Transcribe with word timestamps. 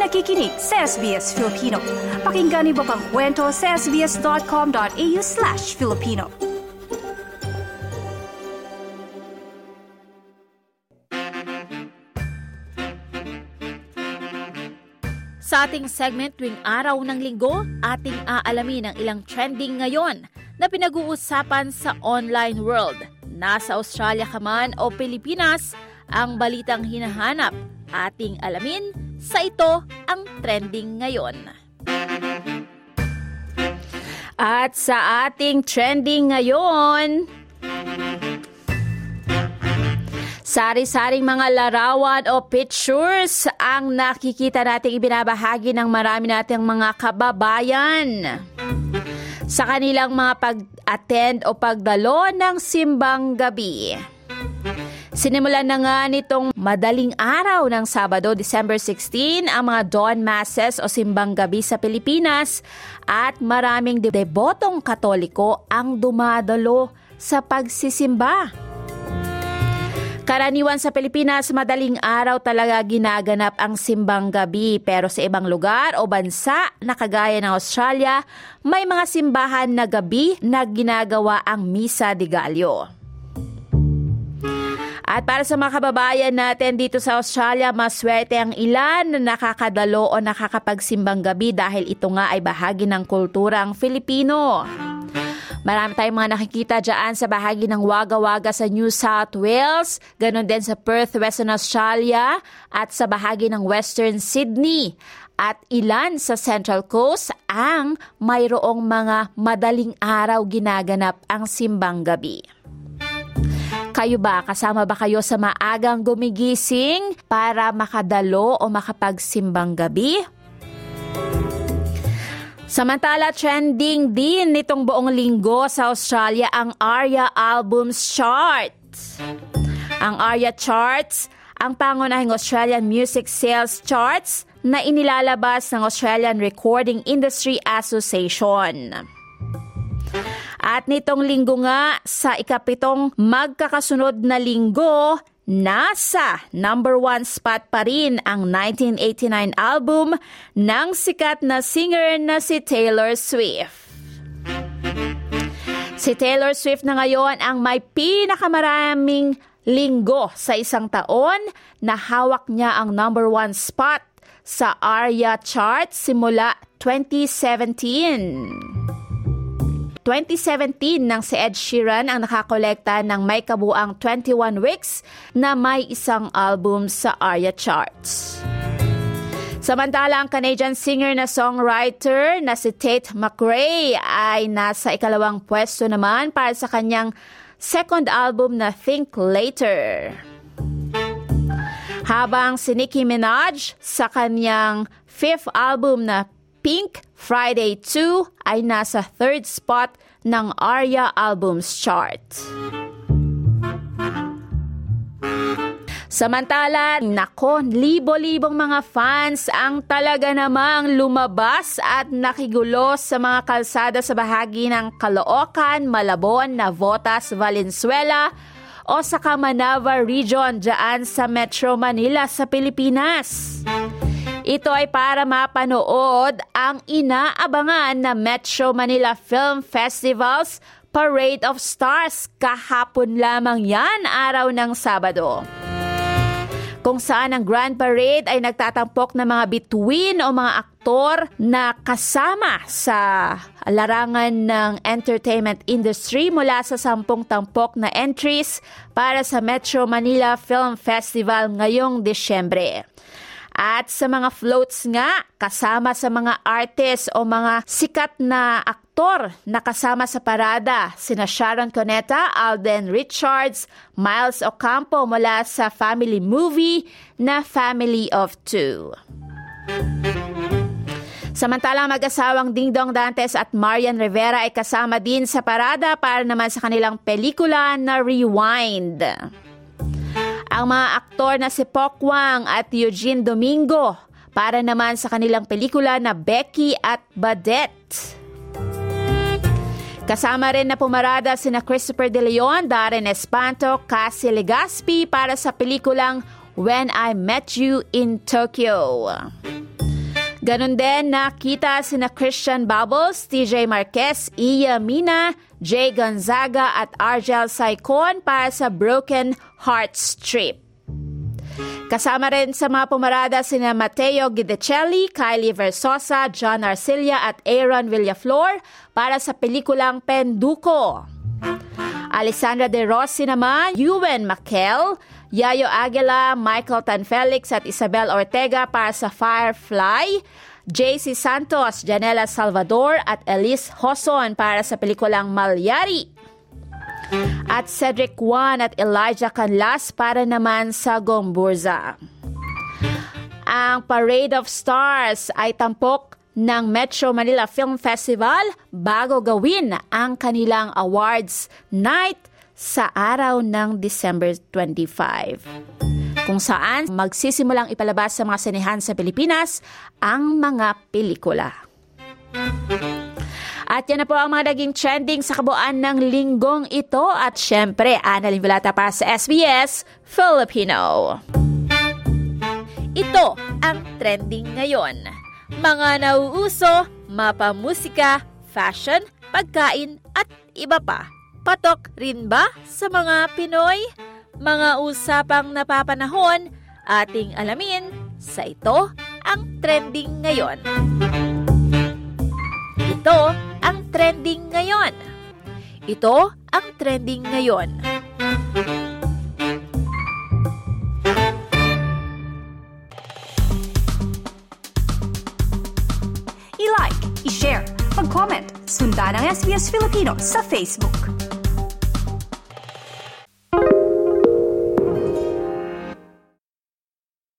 Nakikinig 0.00 0.56
sa 0.56 0.88
SBS 0.88 1.36
Filipino. 1.36 1.76
Pakinggan 2.24 2.64
niyo 2.64 2.80
pa 2.80 2.96
ang 2.96 3.04
kwento 3.12 3.44
sa 3.52 3.76
sbs.com.au 3.76 5.20
slash 5.20 5.76
Filipino. 5.76 6.32
Sa 15.44 15.68
ating 15.68 15.84
segment 15.84 16.32
tuwing 16.40 16.56
araw 16.64 16.96
ng 17.04 17.20
linggo, 17.20 17.68
ating 17.84 18.16
aalamin 18.24 18.88
ang 18.88 18.96
ilang 18.96 19.20
trending 19.28 19.84
ngayon 19.84 20.24
na 20.56 20.72
pinag-uusapan 20.72 21.68
sa 21.68 21.92
online 22.00 22.56
world. 22.56 22.96
Nasa 23.28 23.76
Australia 23.76 24.24
ka 24.24 24.40
man 24.40 24.72
o 24.80 24.88
Pilipinas, 24.88 25.76
ang 26.08 26.40
balitang 26.40 26.88
hinahanap. 26.88 27.52
Ating 27.92 28.40
alamin 28.40 29.09
sa 29.20 29.44
ito 29.44 29.84
ang 30.08 30.20
trending 30.40 31.04
ngayon. 31.04 31.36
At 34.40 34.72
sa 34.72 35.28
ating 35.28 35.62
trending 35.68 36.32
ngayon, 36.32 37.28
Sari-saring 40.50 41.22
mga 41.22 41.46
larawan 41.54 42.26
o 42.26 42.42
pictures 42.42 43.46
ang 43.62 43.94
nakikita 43.94 44.66
nating 44.66 44.98
ibinabahagi 44.98 45.70
ng 45.70 45.86
marami 45.86 46.26
nating 46.26 46.58
mga 46.58 46.98
kababayan 46.98 48.42
sa 49.46 49.62
kanilang 49.62 50.10
mga 50.10 50.34
pag-attend 50.42 51.38
o 51.46 51.54
pagdalo 51.54 52.34
ng 52.34 52.58
simbang 52.58 53.38
gabi. 53.38 53.94
Sinimulan 55.20 55.68
na 55.68 55.76
nga 55.76 56.08
nitong 56.08 56.56
madaling 56.56 57.12
araw 57.20 57.68
ng 57.68 57.84
Sabado, 57.84 58.32
December 58.32 58.80
16, 58.80 59.52
ang 59.52 59.68
mga 59.68 59.92
dawn 59.92 60.24
masses 60.24 60.80
o 60.80 60.88
simbang 60.88 61.36
gabi 61.36 61.60
sa 61.60 61.76
Pilipinas 61.76 62.64
at 63.04 63.36
maraming 63.36 64.00
debotong 64.00 64.80
katoliko 64.80 65.68
ang 65.68 66.00
dumadalo 66.00 66.88
sa 67.20 67.44
pagsisimba. 67.44 68.48
Karaniwan 70.24 70.80
sa 70.80 70.88
Pilipinas, 70.88 71.52
madaling 71.52 72.00
araw 72.00 72.40
talaga 72.40 72.80
ginaganap 72.80 73.60
ang 73.60 73.76
simbang 73.76 74.32
gabi 74.32 74.80
pero 74.80 75.12
sa 75.12 75.20
ibang 75.20 75.44
lugar 75.44 76.00
o 76.00 76.08
bansa 76.08 76.72
na 76.80 76.96
kagaya 76.96 77.36
ng 77.44 77.52
Australia, 77.52 78.24
may 78.64 78.88
mga 78.88 79.04
simbahan 79.04 79.68
na 79.68 79.84
gabi 79.84 80.40
na 80.40 80.64
ginagawa 80.64 81.44
ang 81.44 81.68
Misa 81.68 82.16
de 82.16 82.24
Gallo. 82.24 82.99
At 85.10 85.26
para 85.26 85.42
sa 85.42 85.58
mga 85.58 85.82
kababayan 85.82 86.38
natin 86.38 86.78
dito 86.78 87.02
sa 87.02 87.18
Australia, 87.18 87.74
maswerte 87.74 88.38
ang 88.38 88.54
ilan 88.54 89.10
na 89.10 89.34
nakakadalo 89.34 90.06
o 90.06 90.14
nakakapagsimbang 90.22 91.26
gabi 91.26 91.50
dahil 91.50 91.82
ito 91.90 92.06
nga 92.14 92.30
ay 92.30 92.38
bahagi 92.38 92.86
ng 92.86 93.10
kulturang 93.10 93.74
Filipino. 93.74 94.62
Marami 95.66 95.98
tayong 95.98 96.14
mga 96.14 96.30
nakikita 96.38 96.76
dyan 96.78 97.18
sa 97.18 97.26
bahagi 97.26 97.66
ng 97.66 97.82
Wagga-Wagga 97.82 98.54
sa 98.54 98.70
New 98.70 98.86
South 98.86 99.34
Wales, 99.34 99.98
ganon 100.22 100.46
din 100.46 100.62
sa 100.62 100.78
Perth, 100.78 101.18
Western 101.18 101.50
Australia, 101.50 102.38
at 102.70 102.94
sa 102.94 103.10
bahagi 103.10 103.50
ng 103.50 103.66
Western 103.66 104.22
Sydney. 104.22 104.94
At 105.34 105.58
ilan 105.74 106.22
sa 106.22 106.38
Central 106.38 106.86
Coast 106.86 107.34
ang 107.50 107.98
mayroong 108.22 108.78
mga 108.78 109.34
madaling 109.34 109.90
araw 109.98 110.46
ginaganap 110.46 111.18
ang 111.26 111.50
simbang 111.50 112.06
gabi. 112.06 112.60
Kayo 114.00 114.16
ba, 114.16 114.40
kasama 114.40 114.88
ba 114.88 114.96
kayo 114.96 115.20
sa 115.20 115.36
maagang 115.36 116.00
gumigising 116.00 117.20
para 117.28 117.68
makadalo 117.68 118.56
o 118.56 118.64
makapagsimbang 118.72 119.76
gabi? 119.76 120.24
Samantala, 122.64 123.28
trending 123.28 124.08
din 124.16 124.56
nitong 124.56 124.88
buong 124.88 125.12
linggo 125.12 125.68
sa 125.68 125.92
Australia 125.92 126.48
ang 126.48 126.72
ARIA 126.80 127.28
Albums 127.36 128.16
Chart. 128.16 128.72
Ang 130.00 130.16
ARIA 130.16 130.56
Charts, 130.56 131.28
ang 131.60 131.76
pangunahing 131.76 132.32
Australian 132.32 132.88
Music 132.88 133.28
Sales 133.28 133.84
Charts 133.84 134.48
na 134.64 134.80
inilalabas 134.80 135.68
ng 135.76 135.84
Australian 135.84 136.40
Recording 136.40 137.04
Industry 137.04 137.60
Association. 137.68 139.19
At 140.60 140.86
nitong 140.86 141.24
linggo 141.24 141.56
nga, 141.64 141.98
sa 142.04 142.36
ikapitong 142.36 143.16
magkakasunod 143.16 144.20
na 144.20 144.36
linggo, 144.36 145.16
Nasa 145.50 146.46
number 146.54 146.94
one 146.94 147.26
spot 147.26 147.74
pa 147.74 147.82
rin 147.82 148.22
ang 148.22 148.54
1989 148.54 149.50
album 149.58 150.14
ng 150.54 150.88
sikat 150.94 151.42
na 151.42 151.58
singer 151.58 152.22
na 152.22 152.38
si 152.38 152.62
Taylor 152.62 153.18
Swift. 153.18 153.74
Si 155.98 156.14
Taylor 156.14 156.54
Swift 156.54 156.86
na 156.86 157.02
ngayon 157.02 157.42
ang 157.42 157.58
may 157.58 157.82
pinakamaraming 157.82 159.42
linggo 159.66 160.30
sa 160.38 160.54
isang 160.54 160.86
taon 160.86 161.42
na 161.82 161.98
hawak 161.98 162.46
niya 162.46 162.78
ang 162.78 162.94
number 162.94 163.26
one 163.26 163.50
spot 163.50 164.06
sa 164.46 164.78
ARIA 164.78 165.34
chart 165.42 165.90
simula 165.90 166.54
2017. 166.78 168.79
2017 170.04 171.04
nang 171.04 171.20
si 171.20 171.36
Ed 171.36 171.52
Sheeran 171.52 172.08
ang 172.08 172.24
nakakolekta 172.24 173.04
ng 173.04 173.20
may 173.20 173.44
kabuang 173.44 174.00
21 174.00 174.64
weeks 174.64 175.04
na 175.36 175.52
may 175.52 175.84
isang 175.92 176.32
album 176.32 176.88
sa 176.88 177.20
ARIA 177.20 177.52
charts. 177.52 178.40
Samantala, 179.60 180.24
ang 180.24 180.32
Canadian 180.32 180.72
singer 180.72 181.12
na 181.12 181.28
songwriter 181.28 182.40
na 182.40 182.56
si 182.56 182.72
Tate 182.72 183.12
McRae 183.12 183.92
ay 184.00 184.48
nasa 184.48 184.96
ikalawang 184.96 185.44
pwesto 185.44 185.84
naman 185.84 186.32
para 186.32 186.56
sa 186.56 186.64
kanyang 186.64 187.12
second 187.60 188.08
album 188.08 188.56
na 188.56 188.72
Think 188.72 189.12
Later. 189.20 190.16
Habang 192.08 192.56
si 192.56 192.72
Nicki 192.72 193.04
Minaj 193.04 193.76
sa 193.76 194.08
kanyang 194.08 194.88
fifth 195.04 195.46
album 195.52 196.08
na 196.08 196.24
Pink 196.60 197.00
Friday 197.16 197.72
2 197.80 198.44
ay 198.44 198.60
nasa 198.60 199.00
third 199.00 199.48
spot 199.48 199.96
ng 200.28 200.52
ARIA 200.60 201.08
Albums 201.16 201.80
Chart. 201.80 202.20
Samantala, 206.10 207.00
nako, 207.00 207.64
libo-libong 207.64 208.52
mga 208.52 208.84
fans 208.84 209.48
ang 209.48 209.80
talaga 209.88 210.28
namang 210.36 210.98
lumabas 211.00 211.80
at 211.80 212.12
nakigulo 212.12 212.98
sa 213.00 213.16
mga 213.16 213.40
kalsada 213.46 214.00
sa 214.04 214.12
bahagi 214.12 214.68
ng 214.68 215.00
Caloocan, 215.00 215.88
Malabon, 215.88 216.60
Navotas, 216.60 217.32
Valenzuela 217.32 218.36
o 218.84 219.00
sa 219.00 219.16
Camanava 219.16 220.02
Region 220.02 220.60
dyan 220.60 221.08
sa 221.08 221.24
Metro 221.24 221.78
Manila 221.78 222.28
sa 222.28 222.44
Pilipinas. 222.44 223.62
Ito 224.40 224.72
ay 224.72 224.88
para 224.88 225.28
mapanood 225.28 226.40
ang 226.56 226.80
inaabangan 226.88 228.00
na 228.00 228.12
Metro 228.16 228.72
Manila 228.72 229.12
Film 229.12 229.60
Festival's 229.60 230.64
Parade 230.90 231.44
of 231.44 231.60
Stars 231.60 232.26
kahapon 232.40 233.20
lamang 233.20 233.68
yan 233.68 234.00
araw 234.08 234.48
ng 234.48 234.72
Sabado 234.72 235.44
kung 236.80 236.96
saan 236.96 237.36
ang 237.36 237.44
Grand 237.44 237.76
Parade 237.76 238.24
ay 238.24 238.40
nagtatampok 238.40 239.12
ng 239.12 239.28
mga 239.28 239.44
bituin 239.52 240.16
o 240.24 240.32
mga 240.32 240.52
aktor 240.64 241.16
na 241.36 241.76
kasama 241.84 242.64
sa 242.64 243.36
larangan 243.68 244.32
ng 244.32 244.72
entertainment 244.80 245.60
industry 245.68 246.32
mula 246.32 246.64
sa 246.64 246.80
sampung 246.80 247.20
tampok 247.28 247.76
na 247.76 247.92
entries 247.92 248.64
para 248.96 249.20
sa 249.20 249.44
Metro 249.44 249.84
Manila 249.84 250.40
Film 250.40 250.80
Festival 250.80 251.52
ngayong 251.52 252.00
Desyembre. 252.00 252.88
At 253.60 253.92
sa 253.92 254.08
mga 254.08 254.32
floats 254.32 254.88
nga, 254.88 255.20
kasama 255.36 255.92
sa 255.92 256.08
mga 256.08 256.40
artists 256.40 257.12
o 257.12 257.28
mga 257.28 257.68
sikat 257.68 258.16
na 258.16 258.64
aktor 258.64 258.90
aktor 259.00 259.32
na 259.48 259.64
kasama 259.64 260.04
sa 260.04 260.20
parada, 260.20 260.92
sina 261.00 261.24
Sharon 261.24 261.72
Coneta, 261.72 262.28
Alden 262.36 262.92
Richards, 262.92 263.64
Miles 263.96 264.44
Ocampo 264.44 265.08
mula 265.08 265.40
sa 265.48 265.72
family 265.72 266.20
movie 266.20 266.84
na 267.16 267.40
Family 267.40 268.12
of 268.12 268.36
Two. 268.44 268.92
Samantalang 271.32 271.88
mag-asawang 271.88 272.52
Dingdong 272.52 272.92
Dantes 272.92 273.32
at 273.32 273.56
Marian 273.56 273.96
Rivera 273.96 274.44
ay 274.44 274.52
kasama 274.52 275.00
din 275.00 275.24
sa 275.24 275.40
parada 275.40 275.96
para 275.96 276.20
naman 276.20 276.52
sa 276.52 276.60
kanilang 276.60 277.00
pelikula 277.00 277.80
na 277.80 278.04
Rewind. 278.04 279.00
Ang 280.60 280.76
mga 280.76 280.88
aktor 280.92 281.34
na 281.40 281.48
si 281.48 281.64
Pokwang 281.64 282.44
at 282.44 282.68
Eugene 282.68 283.24
Domingo 283.24 283.96
para 284.36 284.60
naman 284.60 284.92
sa 285.00 285.08
kanilang 285.08 285.48
pelikula 285.48 285.96
na 285.96 286.12
Becky 286.12 286.76
at 286.84 287.00
Badette. 287.16 288.20
Kasama 290.04 290.52
rin 290.52 290.68
na 290.68 290.76
pumarada 290.76 291.32
sina 291.40 291.64
Christopher 291.64 292.12
De 292.12 292.20
Leon, 292.20 292.68
Darren 292.68 293.08
Espanto, 293.08 293.80
Cassie 293.88 294.28
Legaspi 294.28 295.08
para 295.08 295.32
sa 295.32 295.48
pelikulang 295.48 296.20
When 296.60 296.92
I 296.92 297.16
Met 297.16 297.56
You 297.56 297.80
in 297.96 298.20
Tokyo. 298.28 299.08
Ganon 300.40 300.72
din 300.72 301.12
nakita 301.12 301.84
sina 301.84 302.08
Christian 302.08 302.64
Bubbles, 302.64 303.28
TJ 303.28 303.68
Marquez, 303.68 304.32
Iya 304.40 304.80
Mina, 304.80 305.36
Jay 305.60 305.92
Gonzaga 305.92 306.72
at 306.80 306.88
Argel 306.96 307.44
Saicon 307.44 308.24
para 308.24 308.48
sa 308.48 308.72
Broken 308.72 309.36
Heart 309.68 309.92
Strip. 309.92 310.56
Kasama 311.92 312.32
rin 312.32 312.56
sa 312.56 312.72
mga 312.72 312.88
pumarada 312.88 313.44
sina 313.44 313.76
Mateo 313.76 314.32
Guidicelli, 314.32 315.12
Kylie 315.12 315.52
Versosa, 315.52 316.32
John 316.32 316.64
Arcilia 316.64 317.20
at 317.20 317.44
Aaron 317.44 317.92
Villaflor 317.92 318.64
para 318.96 319.20
sa 319.20 319.36
pelikulang 319.36 320.00
Penduko. 320.00 321.04
Alessandra 322.10 322.72
De 322.72 322.88
Rossi 322.88 323.28
naman, 323.28 323.76
Ewan 323.76 324.24
McKell, 324.24 324.96
Yayo 325.30 325.70
Aguila, 325.70 326.34
Michael 326.34 326.82
Tan 326.82 327.06
Felix 327.06 327.54
at 327.54 327.62
Isabel 327.62 328.10
Ortega 328.10 328.66
para 328.66 328.90
sa 328.90 329.06
Firefly, 329.06 330.26
JC 330.66 331.14
Santos, 331.14 331.86
Janela 331.86 332.26
Salvador 332.26 332.98
at 333.06 333.22
Elise 333.30 333.70
Hoson 333.78 334.34
para 334.34 334.66
sa 334.66 334.74
pelikulang 334.74 335.30
Malyari. 335.30 336.10
At 337.46 337.70
Cedric 337.70 338.18
Juan 338.18 338.58
at 338.58 338.74
Elijah 338.74 339.30
Canlas 339.30 339.94
para 339.94 340.26
naman 340.26 340.74
sa 340.74 340.98
Gomburza. 340.98 341.94
Ang 343.46 343.86
Parade 343.86 344.34
of 344.34 344.50
Stars 344.50 345.30
ay 345.38 345.54
tampok 345.54 346.18
ng 346.38 346.70
Metro 346.70 347.10
Manila 347.10 347.50
Film 347.50 347.78
Festival 347.78 348.54
bago 348.70 349.18
gawin 349.22 349.74
ang 349.90 350.14
kanilang 350.14 350.70
awards 350.78 351.50
night 351.74 352.29
sa 352.60 352.92
araw 352.92 353.40
ng 353.40 353.80
December 353.80 354.36
25 354.52 356.28
kung 356.28 356.36
saan 356.36 356.92
magsisimulang 356.92 357.72
ipalabas 357.72 358.20
sa 358.20 358.28
mga 358.28 358.36
sinehan 358.36 358.80
sa 358.84 358.92
Pilipinas 358.92 359.64
ang 359.96 360.36
mga 360.36 360.76
pelikula. 360.92 361.48
At 363.64 363.88
yan 363.88 364.04
na 364.04 364.06
po 364.06 364.12
ang 364.12 364.28
mga 364.28 364.52
naging 364.52 364.76
trending 364.76 365.24
sa 365.24 365.40
kabuuan 365.40 365.80
ng 365.80 366.04
linggong 366.04 366.68
ito 366.68 367.08
at 367.08 367.40
syempre, 367.40 367.96
Annalyn 367.96 368.44
Vilata 368.44 368.76
para 368.76 368.92
sa 368.92 369.08
SBS 369.08 369.88
Filipino. 370.04 371.16
Ito 372.92 373.40
ang 373.64 373.78
trending 373.96 374.52
ngayon. 374.60 375.08
Mga 375.64 375.88
nauuso, 376.04 376.84
mapamusika, 377.08 378.20
fashion, 378.52 379.00
pagkain 379.32 380.02
at 380.12 380.28
iba 380.52 380.76
pa 380.82 381.19
Patok 381.40 381.96
rin 381.96 382.28
ba 382.28 382.52
sa 382.68 382.92
mga 382.92 383.32
Pinoy? 383.32 383.80
Mga 384.36 384.76
usapang 384.84 385.56
napapanahon, 385.56 386.52
ating 386.84 387.32
alamin 387.32 387.88
sa 388.20 388.44
ito 388.44 388.92
ang 389.24 389.60
trending 389.64 390.20
ngayon. 390.20 390.60
Ito 392.76 393.32
ang 393.64 393.88
trending 393.88 394.52
ngayon. 394.52 394.92
Ito 395.88 396.36
ang 396.52 396.66
trending 396.76 397.24
ngayon. 397.24 397.80
I-like, 406.60 407.00
i-share, 407.24 407.64
mag-comment, 407.96 408.44
sundan 408.68 409.16
ang 409.16 409.24
SBS 409.32 409.72
Filipino 409.72 410.20
sa 410.20 410.44
Facebook. 410.44 411.29